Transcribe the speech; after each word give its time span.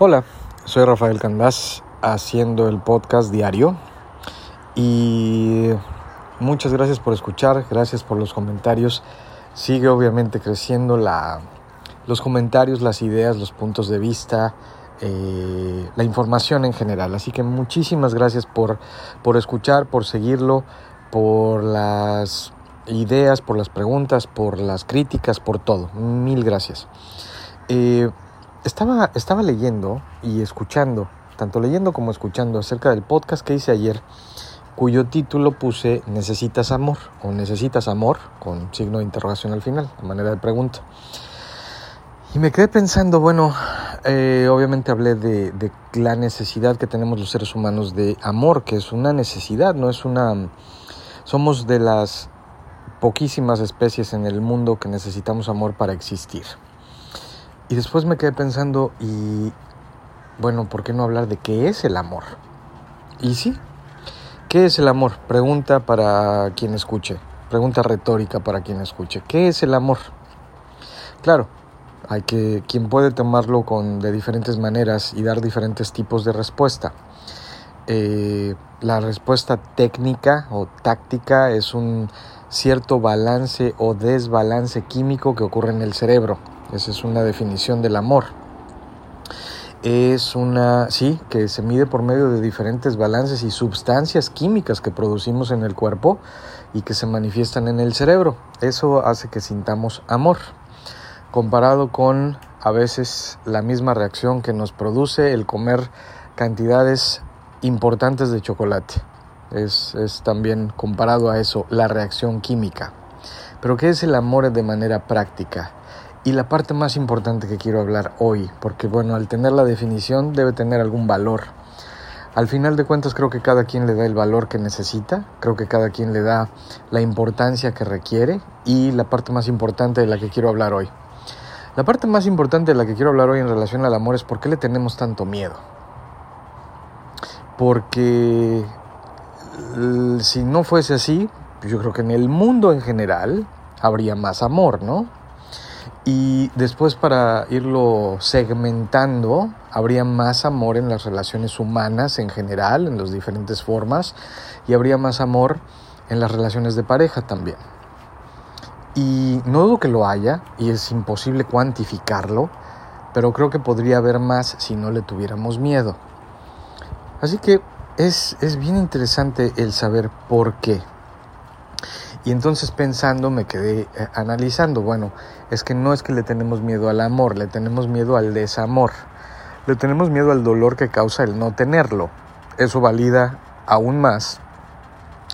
Hola, 0.00 0.22
soy 0.64 0.84
Rafael 0.84 1.18
Candás 1.18 1.82
haciendo 2.02 2.68
el 2.68 2.78
podcast 2.78 3.32
diario 3.32 3.76
y 4.76 5.70
muchas 6.38 6.72
gracias 6.72 7.00
por 7.00 7.14
escuchar, 7.14 7.64
gracias 7.68 8.04
por 8.04 8.16
los 8.16 8.32
comentarios. 8.32 9.02
Sigue 9.54 9.88
obviamente 9.88 10.38
creciendo 10.38 10.96
la, 10.96 11.40
los 12.06 12.20
comentarios, 12.20 12.80
las 12.80 13.02
ideas, 13.02 13.38
los 13.38 13.50
puntos 13.50 13.88
de 13.88 13.98
vista, 13.98 14.54
eh, 15.00 15.90
la 15.96 16.04
información 16.04 16.64
en 16.64 16.74
general. 16.74 17.12
Así 17.16 17.32
que 17.32 17.42
muchísimas 17.42 18.14
gracias 18.14 18.46
por, 18.46 18.78
por 19.24 19.36
escuchar, 19.36 19.86
por 19.86 20.04
seguirlo, 20.04 20.62
por 21.10 21.64
las 21.64 22.52
ideas, 22.86 23.40
por 23.40 23.58
las 23.58 23.68
preguntas, 23.68 24.28
por 24.28 24.60
las 24.60 24.84
críticas, 24.84 25.40
por 25.40 25.58
todo. 25.58 25.88
Mil 25.94 26.44
gracias. 26.44 26.86
Eh, 27.68 28.08
estaba, 28.68 29.10
estaba 29.14 29.42
leyendo 29.42 30.02
y 30.22 30.42
escuchando, 30.42 31.08
tanto 31.36 31.58
leyendo 31.58 31.92
como 31.92 32.10
escuchando 32.10 32.58
acerca 32.58 32.90
del 32.90 33.02
podcast 33.02 33.44
que 33.44 33.54
hice 33.54 33.72
ayer, 33.72 34.02
cuyo 34.76 35.06
título 35.06 35.58
puse 35.58 36.02
Necesitas 36.06 36.70
amor 36.70 36.98
o 37.22 37.32
Necesitas 37.32 37.88
amor 37.88 38.18
con 38.38 38.72
signo 38.72 38.98
de 38.98 39.04
interrogación 39.04 39.54
al 39.54 39.62
final, 39.62 39.90
a 39.98 40.02
manera 40.02 40.30
de 40.30 40.36
pregunta. 40.36 40.80
Y 42.34 42.38
me 42.38 42.52
quedé 42.52 42.68
pensando, 42.68 43.20
bueno, 43.20 43.54
eh, 44.04 44.48
obviamente 44.50 44.92
hablé 44.92 45.14
de, 45.14 45.50
de, 45.50 45.72
la 45.94 46.14
necesidad 46.14 46.76
que 46.76 46.86
tenemos 46.86 47.18
los 47.18 47.30
seres 47.30 47.54
humanos 47.54 47.94
de 47.94 48.18
amor, 48.22 48.64
que 48.64 48.76
es 48.76 48.92
una 48.92 49.14
necesidad, 49.14 49.74
no 49.74 49.88
es 49.88 50.04
una... 50.04 50.50
Somos 51.24 51.66
de 51.66 51.78
las 51.78 52.28
poquísimas 53.00 53.60
especies 53.60 54.12
en 54.12 54.26
el 54.26 54.42
mundo 54.42 54.78
que 54.78 54.90
necesitamos 54.90 55.48
amor 55.48 55.74
para 55.74 55.94
existir. 55.94 56.44
Y 57.70 57.74
después 57.74 58.06
me 58.06 58.16
quedé 58.16 58.32
pensando, 58.32 58.92
y 58.98 59.52
bueno, 60.38 60.70
¿por 60.70 60.82
qué 60.82 60.94
no 60.94 61.02
hablar 61.02 61.28
de 61.28 61.36
qué 61.36 61.68
es 61.68 61.84
el 61.84 61.98
amor? 61.98 62.24
Y 63.20 63.34
sí, 63.34 63.54
¿qué 64.48 64.64
es 64.64 64.78
el 64.78 64.88
amor? 64.88 65.18
Pregunta 65.28 65.80
para 65.80 66.50
quien 66.56 66.72
escuche, 66.72 67.18
pregunta 67.50 67.82
retórica 67.82 68.40
para 68.40 68.62
quien 68.62 68.80
escuche. 68.80 69.22
¿Qué 69.28 69.48
es 69.48 69.62
el 69.62 69.74
amor? 69.74 69.98
Claro, 71.20 71.46
hay 72.08 72.22
que 72.22 72.64
quien 72.66 72.88
puede 72.88 73.10
tomarlo 73.10 73.62
con 73.66 74.00
de 74.00 74.12
diferentes 74.12 74.56
maneras 74.56 75.12
y 75.12 75.22
dar 75.22 75.42
diferentes 75.42 75.92
tipos 75.92 76.24
de 76.24 76.32
respuesta. 76.32 76.94
Eh, 77.86 78.54
la 78.80 79.00
respuesta 79.00 79.58
técnica 79.58 80.46
o 80.50 80.68
táctica 80.82 81.50
es 81.50 81.74
un 81.74 82.08
cierto 82.48 82.98
balance 82.98 83.74
o 83.76 83.92
desbalance 83.92 84.80
químico 84.82 85.34
que 85.34 85.44
ocurre 85.44 85.70
en 85.72 85.82
el 85.82 85.92
cerebro 85.92 86.38
esa 86.72 86.90
es 86.90 87.02
una 87.04 87.22
definición 87.22 87.80
del 87.82 87.96
amor. 87.96 88.24
Es 89.82 90.34
una, 90.34 90.90
sí, 90.90 91.20
que 91.30 91.48
se 91.48 91.62
mide 91.62 91.86
por 91.86 92.02
medio 92.02 92.30
de 92.30 92.40
diferentes 92.40 92.96
balances 92.96 93.42
y 93.42 93.50
sustancias 93.50 94.28
químicas 94.28 94.80
que 94.80 94.90
producimos 94.90 95.50
en 95.50 95.62
el 95.62 95.74
cuerpo 95.74 96.18
y 96.74 96.82
que 96.82 96.94
se 96.94 97.06
manifiestan 97.06 97.68
en 97.68 97.80
el 97.80 97.94
cerebro. 97.94 98.36
Eso 98.60 99.06
hace 99.06 99.28
que 99.28 99.40
sintamos 99.40 100.02
amor, 100.08 100.38
comparado 101.30 101.92
con 101.92 102.38
a 102.60 102.70
veces 102.72 103.38
la 103.44 103.62
misma 103.62 103.94
reacción 103.94 104.42
que 104.42 104.52
nos 104.52 104.72
produce 104.72 105.32
el 105.32 105.46
comer 105.46 105.88
cantidades 106.34 107.22
importantes 107.62 108.30
de 108.30 108.42
chocolate. 108.42 108.94
Es, 109.52 109.94
es 109.94 110.22
también 110.22 110.72
comparado 110.76 111.30
a 111.30 111.38
eso 111.38 111.66
la 111.70 111.88
reacción 111.88 112.40
química. 112.40 112.92
Pero 113.60 113.76
¿qué 113.76 113.88
es 113.88 114.02
el 114.02 114.14
amor 114.14 114.52
de 114.52 114.62
manera 114.62 115.06
práctica? 115.06 115.72
Y 116.24 116.32
la 116.32 116.48
parte 116.48 116.74
más 116.74 116.96
importante 116.96 117.48
que 117.48 117.56
quiero 117.56 117.80
hablar 117.80 118.12
hoy, 118.18 118.50
porque 118.60 118.86
bueno, 118.86 119.14
al 119.14 119.28
tener 119.28 119.52
la 119.52 119.64
definición 119.64 120.32
debe 120.32 120.52
tener 120.52 120.80
algún 120.80 121.06
valor. 121.06 121.44
Al 122.34 122.48
final 122.48 122.76
de 122.76 122.84
cuentas 122.84 123.14
creo 123.14 123.30
que 123.30 123.40
cada 123.40 123.64
quien 123.64 123.86
le 123.86 123.94
da 123.94 124.04
el 124.04 124.14
valor 124.14 124.48
que 124.48 124.58
necesita, 124.58 125.24
creo 125.40 125.56
que 125.56 125.66
cada 125.66 125.90
quien 125.90 126.12
le 126.12 126.20
da 126.20 126.48
la 126.90 127.00
importancia 127.00 127.72
que 127.72 127.84
requiere 127.84 128.40
y 128.64 128.92
la 128.92 129.04
parte 129.04 129.32
más 129.32 129.48
importante 129.48 130.00
de 130.00 130.06
la 130.06 130.18
que 130.18 130.28
quiero 130.28 130.48
hablar 130.48 130.72
hoy. 130.72 130.88
La 131.76 131.84
parte 131.84 132.06
más 132.06 132.26
importante 132.26 132.72
de 132.72 132.78
la 132.78 132.86
que 132.86 132.94
quiero 132.94 133.10
hablar 133.10 133.30
hoy 133.30 133.40
en 133.40 133.48
relación 133.48 133.84
al 133.84 133.94
amor 133.94 134.14
es 134.14 134.24
por 134.24 134.40
qué 134.40 134.48
le 134.48 134.56
tenemos 134.56 134.96
tanto 134.96 135.24
miedo. 135.24 135.54
Porque 137.56 138.64
si 140.20 140.42
no 140.44 140.64
fuese 140.64 140.94
así, 140.94 141.28
yo 141.62 141.78
creo 141.78 141.92
que 141.92 142.02
en 142.02 142.10
el 142.10 142.28
mundo 142.28 142.72
en 142.72 142.80
general 142.80 143.46
habría 143.80 144.14
más 144.14 144.42
amor, 144.42 144.82
¿no? 144.82 145.06
Y 146.10 146.50
después 146.54 146.94
para 146.94 147.46
irlo 147.50 148.16
segmentando, 148.18 149.52
habría 149.70 150.04
más 150.04 150.46
amor 150.46 150.78
en 150.78 150.88
las 150.88 151.04
relaciones 151.04 151.60
humanas 151.60 152.18
en 152.18 152.30
general, 152.30 152.86
en 152.86 152.96
las 152.96 153.12
diferentes 153.12 153.62
formas, 153.62 154.14
y 154.66 154.72
habría 154.72 154.96
más 154.96 155.20
amor 155.20 155.58
en 156.08 156.18
las 156.18 156.32
relaciones 156.32 156.76
de 156.76 156.82
pareja 156.82 157.26
también. 157.26 157.58
Y 158.94 159.42
no 159.44 159.64
dudo 159.64 159.80
que 159.80 159.88
lo 159.88 160.08
haya, 160.08 160.40
y 160.56 160.70
es 160.70 160.90
imposible 160.92 161.44
cuantificarlo, 161.44 162.48
pero 163.12 163.34
creo 163.34 163.50
que 163.50 163.58
podría 163.58 163.98
haber 163.98 164.18
más 164.18 164.56
si 164.56 164.76
no 164.76 164.90
le 164.90 165.02
tuviéramos 165.02 165.58
miedo. 165.58 165.94
Así 167.20 167.36
que 167.36 167.60
es, 167.98 168.34
es 168.40 168.56
bien 168.56 168.78
interesante 168.78 169.52
el 169.58 169.74
saber 169.74 170.08
por 170.26 170.54
qué. 170.54 170.80
Y 172.28 172.30
entonces 172.30 172.70
pensando 172.70 173.30
me 173.30 173.46
quedé 173.46 173.88
eh, 173.96 174.08
analizando, 174.12 174.82
bueno, 174.82 175.12
es 175.50 175.64
que 175.64 175.72
no 175.72 175.94
es 175.94 176.02
que 176.02 176.12
le 176.12 176.22
tenemos 176.22 176.60
miedo 176.60 176.90
al 176.90 177.00
amor, 177.00 177.38
le 177.38 177.46
tenemos 177.46 177.88
miedo 177.88 178.18
al 178.18 178.34
desamor, 178.34 178.90
le 179.66 179.76
tenemos 179.76 180.10
miedo 180.10 180.30
al 180.30 180.44
dolor 180.44 180.76
que 180.76 180.90
causa 180.90 181.24
el 181.24 181.38
no 181.38 181.54
tenerlo. 181.54 182.10
Eso 182.58 182.82
valida 182.82 183.38
aún 183.64 184.02
más 184.02 184.42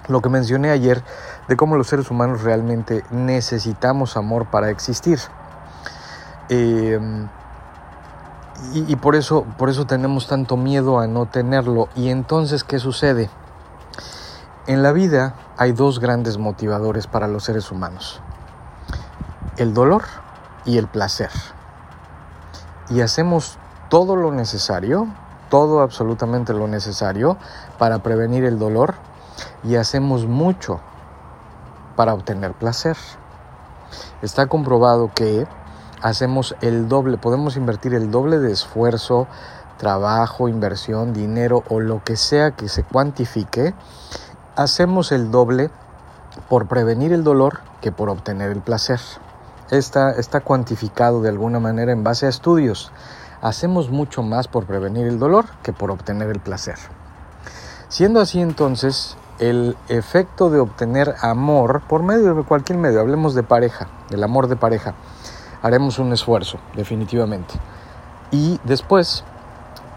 lo 0.06 0.20
que 0.20 0.28
mencioné 0.28 0.70
ayer 0.70 1.02
de 1.48 1.56
cómo 1.56 1.76
los 1.76 1.88
seres 1.88 2.12
humanos 2.12 2.44
realmente 2.44 3.02
necesitamos 3.10 4.16
amor 4.16 4.46
para 4.46 4.70
existir. 4.70 5.18
Em, 6.48 7.26
y, 8.72 8.92
y 8.92 8.94
por, 8.94 9.16
eso, 9.16 9.44
por 9.58 9.68
eso 9.68 9.84
tenemos 9.84 10.28
tanto 10.28 10.56
miedo 10.56 11.00
a 11.00 11.08
no 11.08 11.26
tenerlo. 11.26 11.88
Y 11.96 12.10
entonces, 12.10 12.62
¿qué 12.62 12.78
sucede? 12.78 13.30
En 14.66 14.82
la 14.82 14.92
vida 14.92 15.34
hay 15.58 15.72
dos 15.72 16.00
grandes 16.00 16.38
motivadores 16.38 17.06
para 17.06 17.28
los 17.28 17.44
seres 17.44 17.70
humanos, 17.70 18.22
el 19.58 19.74
dolor 19.74 20.04
y 20.64 20.78
el 20.78 20.88
placer. 20.88 21.28
Y 22.88 23.02
hacemos 23.02 23.58
todo 23.90 24.16
lo 24.16 24.32
necesario, 24.32 25.06
todo 25.50 25.82
absolutamente 25.82 26.54
lo 26.54 26.66
necesario 26.66 27.36
para 27.76 27.98
prevenir 27.98 28.46
el 28.46 28.58
dolor 28.58 28.94
y 29.64 29.76
hacemos 29.76 30.24
mucho 30.24 30.80
para 31.94 32.14
obtener 32.14 32.54
placer. 32.54 32.96
Está 34.22 34.46
comprobado 34.46 35.10
que 35.14 35.46
hacemos 36.00 36.56
el 36.62 36.88
doble, 36.88 37.18
podemos 37.18 37.58
invertir 37.58 37.92
el 37.92 38.10
doble 38.10 38.38
de 38.38 38.52
esfuerzo, 38.52 39.26
trabajo, 39.76 40.48
inversión, 40.48 41.12
dinero 41.12 41.64
o 41.68 41.80
lo 41.80 42.02
que 42.02 42.16
sea 42.16 42.52
que 42.52 42.70
se 42.70 42.82
cuantifique 42.82 43.74
hacemos 44.56 45.12
el 45.12 45.30
doble 45.30 45.70
por 46.48 46.66
prevenir 46.66 47.12
el 47.12 47.24
dolor 47.24 47.60
que 47.80 47.92
por 47.92 48.08
obtener 48.08 48.50
el 48.50 48.60
placer. 48.60 49.00
Está, 49.70 50.12
está 50.12 50.40
cuantificado 50.40 51.22
de 51.22 51.28
alguna 51.28 51.60
manera 51.60 51.92
en 51.92 52.04
base 52.04 52.26
a 52.26 52.28
estudios. 52.28 52.92
Hacemos 53.40 53.90
mucho 53.90 54.22
más 54.22 54.48
por 54.48 54.64
prevenir 54.64 55.06
el 55.06 55.18
dolor 55.18 55.46
que 55.62 55.72
por 55.72 55.90
obtener 55.90 56.30
el 56.30 56.40
placer. 56.40 56.76
Siendo 57.88 58.20
así 58.20 58.40
entonces, 58.40 59.16
el 59.38 59.76
efecto 59.88 60.50
de 60.50 60.60
obtener 60.60 61.14
amor 61.20 61.82
por 61.88 62.02
medio 62.02 62.34
de 62.34 62.42
cualquier 62.42 62.78
medio, 62.78 63.00
hablemos 63.00 63.34
de 63.34 63.42
pareja, 63.42 63.88
del 64.10 64.24
amor 64.24 64.48
de 64.48 64.56
pareja, 64.56 64.94
haremos 65.62 65.98
un 65.98 66.12
esfuerzo, 66.12 66.58
definitivamente. 66.74 67.54
Y 68.30 68.58
después 68.64 69.24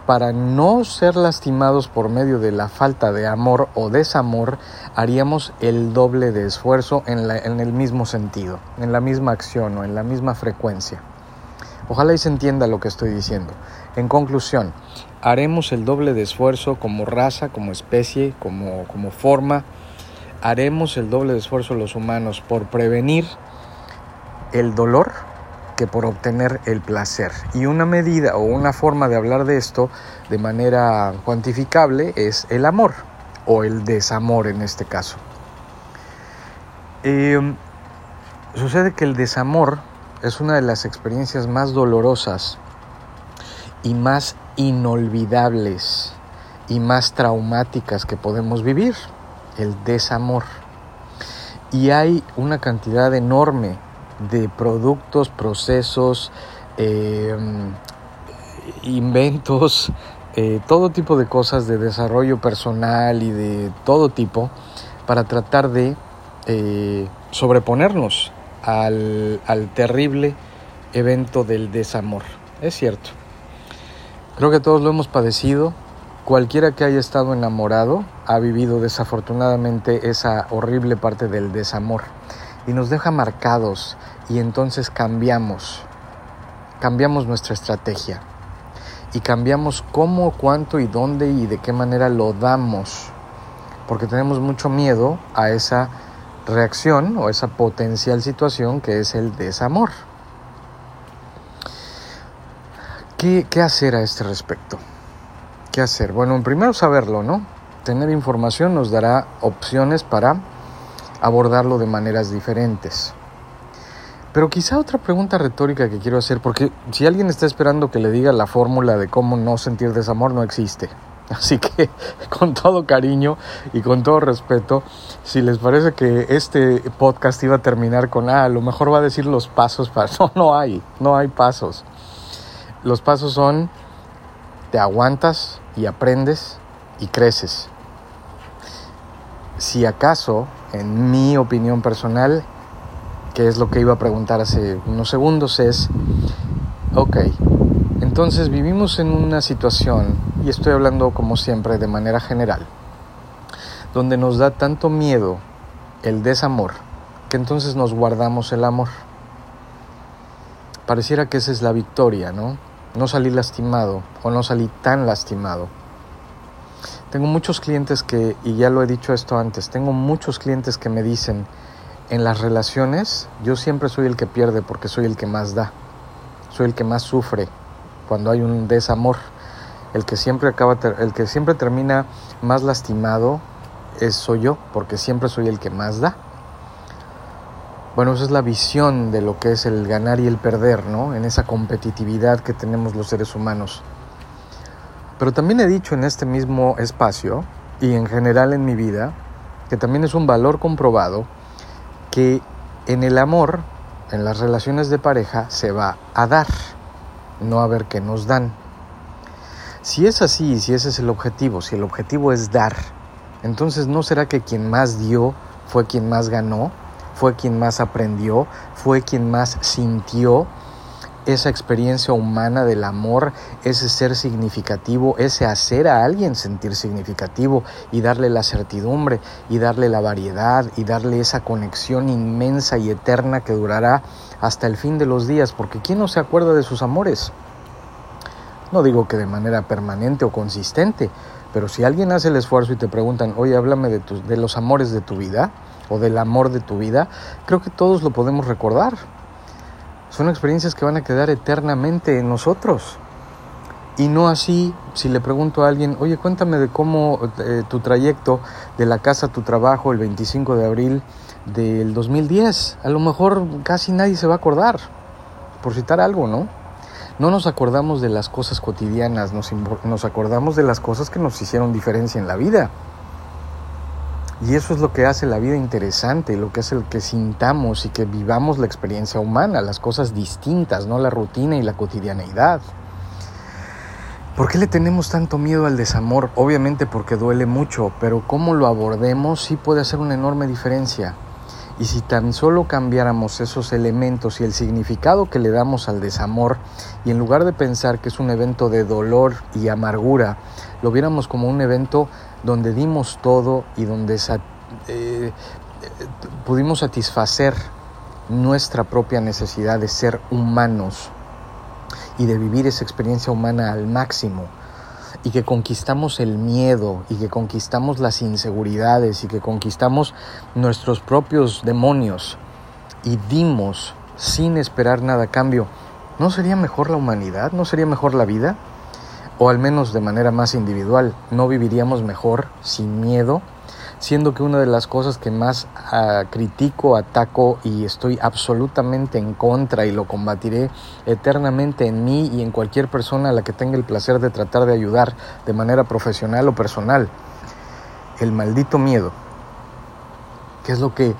para 0.08 0.32
no 0.32 0.86
ser 0.86 1.16
lastimados 1.16 1.86
por 1.86 2.08
medio 2.08 2.38
de 2.38 2.50
la 2.50 2.70
falta 2.70 3.12
de 3.12 3.26
amor 3.26 3.68
o 3.74 3.90
desamor, 3.90 4.56
haríamos 4.96 5.52
el 5.60 5.92
doble 5.92 6.32
de 6.32 6.46
esfuerzo 6.46 7.02
en, 7.04 7.30
en, 7.30 7.60
el 7.60 7.74
mismo 7.74 8.06
sentido, 8.06 8.58
en 8.78 8.90
la 8.90 9.02
misma 9.02 9.32
acción 9.32 9.76
o 9.76 9.84
en 9.84 9.94
la 9.94 10.02
misma 10.02 10.34
frecuencia. 10.34 11.02
Ojalá 11.90 12.16
se 12.16 12.30
entienda 12.30 12.66
lo 12.66 12.80
que 12.80 12.88
estoy 12.88 13.10
diciendo. 13.10 13.52
En 13.96 14.08
conclusión, 14.08 14.72
haremos 15.20 15.72
el 15.72 15.84
doble 15.84 16.14
de 16.14 16.22
esfuerzo 16.22 16.76
como 16.76 17.04
raza, 17.04 17.50
como 17.50 17.70
especie, 17.70 18.32
como, 18.38 18.84
como 18.84 19.10
forma. 19.10 19.64
Haremos 20.40 20.96
el 20.96 21.10
doble 21.10 21.34
de 21.34 21.40
esfuerzo 21.40 21.74
los 21.74 21.94
humanos 21.94 22.40
por 22.48 22.62
prevenir 22.68 23.26
el 24.54 24.74
dolor 24.74 25.12
que 25.78 25.86
por 25.86 26.04
obtener 26.04 26.60
el 26.66 26.80
placer. 26.80 27.30
Y 27.54 27.66
una 27.66 27.86
medida 27.86 28.36
o 28.36 28.40
una 28.40 28.72
forma 28.72 29.08
de 29.08 29.14
hablar 29.14 29.44
de 29.44 29.56
esto 29.56 29.90
de 30.28 30.36
manera 30.36 31.14
cuantificable 31.24 32.12
es 32.16 32.48
el 32.50 32.66
amor 32.66 32.94
o 33.46 33.62
el 33.62 33.84
desamor 33.84 34.48
en 34.48 34.60
este 34.60 34.84
caso. 34.84 35.16
Eh, 37.04 37.40
sucede 38.56 38.92
que 38.92 39.04
el 39.04 39.14
desamor 39.14 39.78
es 40.22 40.40
una 40.40 40.56
de 40.56 40.62
las 40.62 40.84
experiencias 40.84 41.46
más 41.46 41.72
dolorosas 41.72 42.58
y 43.84 43.94
más 43.94 44.34
inolvidables 44.56 46.12
y 46.66 46.80
más 46.80 47.12
traumáticas 47.12 48.04
que 48.04 48.16
podemos 48.16 48.64
vivir, 48.64 48.96
el 49.58 49.76
desamor. 49.84 50.42
Y 51.70 51.90
hay 51.90 52.24
una 52.36 52.58
cantidad 52.58 53.14
enorme 53.14 53.78
de 54.30 54.48
productos, 54.48 55.28
procesos, 55.28 56.32
em, 56.76 57.72
inventos, 58.82 59.92
eh, 60.36 60.60
todo 60.66 60.90
tipo 60.90 61.16
de 61.16 61.26
cosas 61.26 61.66
de 61.66 61.78
desarrollo 61.78 62.40
personal 62.40 63.22
y 63.22 63.30
de 63.30 63.72
todo 63.84 64.08
tipo 64.08 64.50
para 65.06 65.24
tratar 65.24 65.70
de 65.70 65.96
eh, 66.46 67.08
sobreponernos 67.30 68.32
al, 68.62 69.40
al 69.46 69.68
terrible 69.74 70.34
evento 70.92 71.44
del 71.44 71.72
desamor. 71.72 72.22
Es 72.60 72.74
cierto. 72.74 73.10
Creo 74.36 74.50
que 74.50 74.60
todos 74.60 74.82
lo 74.82 74.90
hemos 74.90 75.08
padecido. 75.08 75.72
Cualquiera 76.24 76.72
que 76.72 76.84
haya 76.84 77.00
estado 77.00 77.32
enamorado 77.32 78.04
ha 78.26 78.38
vivido 78.38 78.80
desafortunadamente 78.80 80.10
esa 80.10 80.46
horrible 80.50 80.96
parte 80.96 81.26
del 81.26 81.52
desamor 81.52 82.17
y 82.68 82.74
nos 82.74 82.90
deja 82.90 83.10
marcados 83.10 83.96
y 84.28 84.38
entonces 84.38 84.90
cambiamos, 84.90 85.80
cambiamos 86.80 87.26
nuestra 87.26 87.54
estrategia 87.54 88.20
y 89.14 89.20
cambiamos 89.20 89.82
cómo, 89.90 90.32
cuánto 90.32 90.78
y 90.78 90.86
dónde 90.86 91.30
y 91.30 91.46
de 91.46 91.58
qué 91.58 91.72
manera 91.72 92.10
lo 92.10 92.34
damos, 92.34 93.08
porque 93.88 94.06
tenemos 94.06 94.38
mucho 94.38 94.68
miedo 94.68 95.18
a 95.34 95.48
esa 95.48 95.88
reacción 96.46 97.16
o 97.16 97.30
esa 97.30 97.48
potencial 97.48 98.20
situación 98.20 98.82
que 98.82 99.00
es 99.00 99.14
el 99.14 99.34
desamor. 99.34 99.88
¿Qué, 103.16 103.46
¿Qué, 103.48 103.62
hacer 103.62 103.96
a 103.96 104.02
este 104.02 104.24
respecto? 104.24 104.78
¿Qué 105.72 105.80
hacer? 105.80 106.12
Bueno, 106.12 106.40
primero 106.42 106.74
saberlo, 106.74 107.22
¿no? 107.22 107.46
Tener 107.82 108.10
información 108.10 108.74
nos 108.74 108.90
dará 108.90 109.26
opciones 109.40 110.04
para 110.04 110.36
abordarlo 111.20 111.78
de 111.78 111.86
maneras 111.86 112.30
diferentes. 112.30 113.14
Pero 114.32 114.50
quizá 114.50 114.78
otra 114.78 114.98
pregunta 114.98 115.38
retórica 115.38 115.88
que 115.88 115.98
quiero 115.98 116.18
hacer, 116.18 116.40
porque 116.40 116.70
si 116.90 117.06
alguien 117.06 117.28
está 117.28 117.46
esperando 117.46 117.90
que 117.90 117.98
le 117.98 118.10
diga 118.10 118.32
la 118.32 118.46
fórmula 118.46 118.96
de 118.96 119.08
cómo 119.08 119.36
no 119.36 119.56
sentir 119.58 119.92
desamor, 119.92 120.32
no 120.32 120.42
existe. 120.42 120.90
Así 121.30 121.58
que 121.58 121.90
con 122.28 122.54
todo 122.54 122.86
cariño 122.86 123.36
y 123.72 123.80
con 123.80 124.02
todo 124.02 124.20
respeto, 124.20 124.82
si 125.24 125.42
les 125.42 125.58
parece 125.58 125.92
que 125.92 126.26
este 126.28 126.80
podcast 126.98 127.42
iba 127.42 127.56
a 127.56 127.62
terminar 127.62 128.10
con, 128.10 128.30
ah, 128.30 128.44
a 128.44 128.48
lo 128.48 128.60
mejor 128.60 128.92
va 128.92 128.98
a 128.98 129.02
decir 129.02 129.26
los 129.26 129.48
pasos. 129.48 129.90
No, 130.18 130.30
no 130.34 130.58
hay, 130.58 130.82
no 131.00 131.16
hay 131.16 131.28
pasos. 131.28 131.84
Los 132.82 133.00
pasos 133.00 133.32
son, 133.32 133.70
te 134.70 134.78
aguantas 134.78 135.60
y 135.76 135.86
aprendes 135.86 136.58
y 137.00 137.06
creces. 137.06 137.68
Si 139.58 139.84
acaso, 139.84 140.46
en 140.72 141.10
mi 141.10 141.36
opinión 141.36 141.82
personal, 141.82 142.44
que 143.34 143.48
es 143.48 143.58
lo 143.58 143.70
que 143.70 143.80
iba 143.80 143.94
a 143.94 143.98
preguntar 143.98 144.40
hace 144.40 144.78
unos 144.86 145.10
segundos, 145.10 145.58
es, 145.58 145.90
ok, 146.94 147.16
entonces 148.00 148.50
vivimos 148.50 149.00
en 149.00 149.08
una 149.08 149.40
situación, 149.40 150.14
y 150.44 150.48
estoy 150.48 150.72
hablando 150.72 151.10
como 151.10 151.36
siempre 151.36 151.78
de 151.78 151.88
manera 151.88 152.20
general, 152.20 152.66
donde 153.94 154.16
nos 154.16 154.38
da 154.38 154.52
tanto 154.52 154.90
miedo 154.90 155.38
el 156.04 156.22
desamor, 156.22 156.74
que 157.28 157.36
entonces 157.36 157.74
nos 157.74 157.92
guardamos 157.94 158.52
el 158.52 158.62
amor. 158.62 158.88
Pareciera 160.86 161.26
que 161.26 161.38
esa 161.38 161.50
es 161.50 161.62
la 161.62 161.72
victoria, 161.72 162.30
¿no? 162.30 162.56
No 162.96 163.08
salí 163.08 163.30
lastimado 163.30 164.02
o 164.22 164.30
no 164.30 164.44
salí 164.44 164.70
tan 164.82 165.04
lastimado. 165.04 165.66
Tengo 167.10 167.26
muchos 167.26 167.60
clientes 167.60 168.02
que, 168.02 168.36
y 168.44 168.56
ya 168.56 168.68
lo 168.68 168.82
he 168.82 168.86
dicho 168.86 169.14
esto 169.14 169.38
antes, 169.38 169.70
tengo 169.70 169.92
muchos 169.92 170.38
clientes 170.38 170.76
que 170.76 170.90
me 170.90 171.02
dicen, 171.02 171.46
en 172.10 172.22
las 172.22 172.40
relaciones 172.40 173.28
yo 173.42 173.56
siempre 173.56 173.88
soy 173.88 174.06
el 174.06 174.14
que 174.14 174.26
pierde 174.26 174.60
porque 174.60 174.88
soy 174.88 175.06
el 175.06 175.16
que 175.16 175.26
más 175.26 175.54
da, 175.54 175.72
soy 176.50 176.66
el 176.66 176.74
que 176.74 176.84
más 176.84 177.02
sufre 177.02 177.48
cuando 178.08 178.30
hay 178.30 178.42
un 178.42 178.68
desamor, 178.68 179.16
el 179.94 180.04
que 180.04 180.16
siempre 180.16 180.50
acaba, 180.50 180.78
el 180.98 181.14
que 181.14 181.26
siempre 181.26 181.54
termina 181.54 182.04
más 182.42 182.62
lastimado 182.62 183.40
es 184.00 184.14
soy 184.14 184.40
yo 184.40 184.58
porque 184.74 184.98
siempre 184.98 185.30
soy 185.30 185.48
el 185.48 185.58
que 185.58 185.70
más 185.70 186.00
da. 186.00 186.14
Bueno, 187.96 188.12
esa 188.12 188.24
es 188.24 188.30
la 188.30 188.42
visión 188.42 189.10
de 189.10 189.22
lo 189.22 189.38
que 189.38 189.52
es 189.52 189.64
el 189.64 189.88
ganar 189.88 190.20
y 190.20 190.26
el 190.26 190.36
perder, 190.36 190.84
¿no? 190.84 191.14
En 191.14 191.24
esa 191.24 191.44
competitividad 191.44 192.40
que 192.40 192.52
tenemos 192.52 192.94
los 192.94 193.08
seres 193.08 193.34
humanos. 193.34 193.82
Pero 195.18 195.32
también 195.32 195.60
he 195.60 195.66
dicho 195.66 195.94
en 195.94 196.04
este 196.04 196.26
mismo 196.26 196.76
espacio 196.78 197.44
y 197.80 197.94
en 197.94 198.06
general 198.06 198.52
en 198.52 198.64
mi 198.64 198.74
vida 198.74 199.12
que 199.68 199.76
también 199.76 200.04
es 200.04 200.14
un 200.14 200.26
valor 200.26 200.58
comprobado 200.58 201.26
que 202.10 202.40
en 202.86 203.02
el 203.02 203.18
amor, 203.18 203.60
en 204.10 204.24
las 204.24 204.38
relaciones 204.38 204.88
de 204.88 204.98
pareja, 204.98 205.50
se 205.50 205.72
va 205.72 205.98
a 206.14 206.26
dar, 206.26 206.46
no 207.40 207.60
a 207.60 207.66
ver 207.66 207.84
qué 207.84 208.00
nos 208.00 208.26
dan. 208.26 208.52
Si 209.82 210.06
es 210.06 210.22
así, 210.22 210.58
si 210.60 210.72
ese 210.72 210.88
es 210.88 210.98
el 210.98 211.10
objetivo, 211.10 211.60
si 211.60 211.76
el 211.76 211.82
objetivo 211.82 212.32
es 212.32 212.50
dar, 212.50 212.74
entonces 213.42 213.86
no 213.86 214.02
será 214.02 214.26
que 214.26 214.40
quien 214.40 214.70
más 214.70 214.98
dio 214.98 215.34
fue 215.66 215.86
quien 215.86 216.08
más 216.08 216.28
ganó, 216.28 216.70
fue 217.14 217.34
quien 217.34 217.58
más 217.58 217.80
aprendió, 217.80 218.46
fue 218.74 219.02
quien 219.02 219.30
más 219.30 219.58
sintió, 219.60 220.46
esa 221.28 221.50
experiencia 221.50 222.14
humana 222.14 222.64
del 222.64 222.84
amor, 222.84 223.32
ese 223.62 223.90
ser 223.90 224.16
significativo, 224.16 225.14
ese 225.18 225.44
hacer 225.44 225.86
a 225.86 226.02
alguien 226.02 226.34
sentir 226.34 226.74
significativo 226.74 227.64
y 227.92 228.00
darle 228.00 228.30
la 228.30 228.42
certidumbre 228.42 229.20
y 229.50 229.58
darle 229.58 229.90
la 229.90 230.00
variedad 230.00 230.64
y 230.76 230.84
darle 230.84 231.20
esa 231.20 231.40
conexión 231.40 232.08
inmensa 232.08 232.78
y 232.78 232.88
eterna 232.88 233.40
que 233.40 233.52
durará 233.52 234.02
hasta 234.40 234.66
el 234.66 234.78
fin 234.78 234.96
de 234.96 235.04
los 235.04 235.26
días, 235.26 235.52
porque 235.52 235.80
¿quién 235.82 235.98
no 235.98 236.08
se 236.08 236.18
acuerda 236.18 236.54
de 236.54 236.62
sus 236.62 236.82
amores? 236.82 237.30
No 238.72 238.82
digo 238.82 239.06
que 239.06 239.18
de 239.18 239.26
manera 239.26 239.68
permanente 239.68 240.24
o 240.24 240.32
consistente, 240.32 241.10
pero 241.52 241.68
si 241.68 241.84
alguien 241.84 242.10
hace 242.10 242.28
el 242.28 242.36
esfuerzo 242.36 242.72
y 242.72 242.76
te 242.76 242.88
preguntan, 242.88 243.34
oye, 243.36 243.54
háblame 243.54 243.90
de, 243.90 244.00
tus, 244.00 244.26
de 244.26 244.38
los 244.38 244.56
amores 244.56 244.92
de 244.92 245.02
tu 245.02 245.18
vida 245.18 245.50
o 245.90 245.98
del 245.98 246.16
amor 246.16 246.50
de 246.50 246.60
tu 246.60 246.78
vida, 246.78 247.08
creo 247.44 247.60
que 247.60 247.70
todos 247.70 248.02
lo 248.02 248.10
podemos 248.10 248.46
recordar 248.46 249.17
son 250.18 250.28
experiencias 250.28 250.74
que 250.74 250.84
van 250.84 250.96
a 250.96 251.04
quedar 251.04 251.30
eternamente 251.30 252.18
en 252.18 252.28
nosotros. 252.28 252.98
Y 253.98 254.08
no 254.08 254.26
así 254.26 254.74
si 254.92 255.08
le 255.08 255.20
pregunto 255.20 255.62
a 255.62 255.68
alguien, 255.68 255.96
oye, 256.00 256.16
cuéntame 256.16 256.56
de 256.58 256.66
cómo 256.66 257.30
eh, 257.38 257.62
tu 257.68 257.78
trayecto 257.78 258.40
de 258.78 258.86
la 258.86 258.98
casa 258.98 259.26
a 259.26 259.28
tu 259.28 259.42
trabajo 259.42 259.92
el 259.92 259.98
25 259.98 260.56
de 260.56 260.66
abril 260.66 261.02
del 261.46 261.94
2010. 261.94 262.78
A 262.82 262.88
lo 262.88 262.98
mejor 262.98 263.46
casi 263.62 263.92
nadie 263.92 264.16
se 264.16 264.26
va 264.26 264.34
a 264.34 264.36
acordar, 264.38 264.80
por 265.62 265.74
citar 265.74 266.00
algo, 266.00 266.26
¿no? 266.26 266.48
No 267.20 267.30
nos 267.30 267.46
acordamos 267.46 268.00
de 268.00 268.08
las 268.08 268.28
cosas 268.28 268.60
cotidianas, 268.60 269.32
nos, 269.32 269.52
nos 269.84 270.04
acordamos 270.04 270.56
de 270.56 270.64
las 270.64 270.80
cosas 270.80 271.10
que 271.10 271.20
nos 271.20 271.40
hicieron 271.40 271.72
diferencia 271.72 272.20
en 272.20 272.26
la 272.26 272.34
vida. 272.34 272.70
Y 274.40 274.54
eso 274.54 274.72
es 274.72 274.80
lo 274.80 274.92
que 274.92 275.04
hace 275.04 275.26
la 275.26 275.40
vida 275.40 275.56
interesante, 275.56 276.36
lo 276.36 276.52
que 276.52 276.60
hace 276.60 276.76
el 276.76 276.84
que 276.84 277.00
sintamos 277.00 277.84
y 277.86 277.88
que 277.88 278.04
vivamos 278.04 278.58
la 278.58 278.66
experiencia 278.66 279.18
humana, 279.18 279.60
las 279.62 279.80
cosas 279.80 280.14
distintas, 280.14 280.86
no 280.86 281.00
la 281.00 281.10
rutina 281.10 281.56
y 281.56 281.62
la 281.62 281.72
cotidianeidad. 281.72 282.60
¿Por 284.36 284.46
qué 284.46 284.58
le 284.58 284.68
tenemos 284.68 285.10
tanto 285.10 285.36
miedo 285.38 285.66
al 285.66 285.76
desamor? 285.76 286.30
Obviamente 286.36 286.86
porque 286.86 287.16
duele 287.16 287.46
mucho, 287.46 287.90
pero 287.98 288.22
cómo 288.28 288.54
lo 288.54 288.68
abordemos 288.68 289.42
sí 289.42 289.56
puede 289.56 289.80
hacer 289.80 289.98
una 289.98 290.14
enorme 290.14 290.46
diferencia. 290.46 291.14
Y 291.80 291.86
si 291.86 292.00
tan 292.00 292.32
solo 292.32 292.68
cambiáramos 292.68 293.40
esos 293.40 293.72
elementos 293.72 294.40
y 294.40 294.44
el 294.44 294.52
significado 294.52 295.28
que 295.28 295.40
le 295.40 295.50
damos 295.50 295.88
al 295.88 296.00
desamor, 296.00 296.58
y 297.04 297.10
en 297.10 297.18
lugar 297.18 297.44
de 297.44 297.52
pensar 297.52 297.98
que 297.98 298.08
es 298.08 298.20
un 298.20 298.30
evento 298.30 298.68
de 298.68 298.84
dolor 298.84 299.34
y 299.56 299.66
amargura, 299.66 300.38
lo 300.82 300.92
viéramos 300.92 301.26
como 301.26 301.48
un 301.48 301.60
evento 301.60 302.08
donde 302.42 302.72
dimos 302.72 303.18
todo 303.22 303.64
y 303.76 303.84
donde 303.84 304.18
eh, 304.88 305.32
pudimos 306.46 306.80
satisfacer 306.80 307.54
nuestra 308.28 308.84
propia 308.84 309.20
necesidad 309.20 309.78
de 309.78 309.88
ser 309.88 310.20
humanos 310.30 311.10
y 312.18 312.26
de 312.26 312.36
vivir 312.36 312.66
esa 312.66 312.84
experiencia 312.84 313.32
humana 313.32 313.72
al 313.72 313.86
máximo 313.86 314.44
y 315.24 315.30
que 315.30 315.44
conquistamos 315.44 316.20
el 316.20 316.38
miedo 316.38 317.04
y 317.08 317.16
que 317.16 317.28
conquistamos 317.28 317.98
las 317.98 318.22
inseguridades 318.22 319.24
y 319.24 319.28
que 319.28 319.40
conquistamos 319.40 320.14
nuestros 320.54 321.00
propios 321.00 321.62
demonios 321.64 322.38
y 323.04 323.16
dimos 323.28 323.94
sin 324.16 324.56
esperar 324.56 325.02
nada 325.02 325.24
a 325.24 325.26
cambio, 325.28 325.66
¿no 326.18 326.30
sería 326.30 326.56
mejor 326.56 326.90
la 326.90 326.96
humanidad? 326.96 327.52
¿No 327.52 327.64
sería 327.64 327.86
mejor 327.86 328.14
la 328.14 328.24
vida? 328.24 328.56
O 329.38 329.48
al 329.48 329.58
menos 329.58 329.92
de 329.92 330.00
manera 330.00 330.30
más 330.30 330.54
individual, 330.54 331.14
no 331.30 331.46
viviríamos 331.48 332.02
mejor 332.02 332.46
sin 332.60 333.00
miedo, 333.00 333.40
siendo 334.00 334.34
que 334.34 334.42
una 334.42 334.58
de 334.58 334.66
las 334.66 334.86
cosas 334.86 335.18
que 335.18 335.30
más 335.30 335.66
uh, 335.92 336.26
critico, 336.30 336.96
ataco 336.96 337.58
y 337.64 337.84
estoy 337.84 338.18
absolutamente 338.20 339.18
en 339.18 339.34
contra 339.34 339.86
y 339.86 339.92
lo 339.92 340.04
combatiré 340.04 340.70
eternamente 341.06 341.86
en 341.86 342.04
mí 342.04 342.30
y 342.32 342.42
en 342.42 342.50
cualquier 342.50 342.88
persona 342.88 343.30
a 343.30 343.32
la 343.32 343.42
que 343.42 343.52
tenga 343.52 343.76
el 343.76 343.84
placer 343.84 344.18
de 344.18 344.30
tratar 344.30 344.66
de 344.66 344.72
ayudar 344.72 345.14
de 345.46 345.52
manera 345.52 345.84
profesional 345.84 346.48
o 346.48 346.54
personal, 346.54 347.08
el 348.20 348.32
maldito 348.32 348.78
miedo, 348.78 349.12
que 350.64 350.72
es 350.72 350.80
lo 350.80 350.94
que 350.94 351.14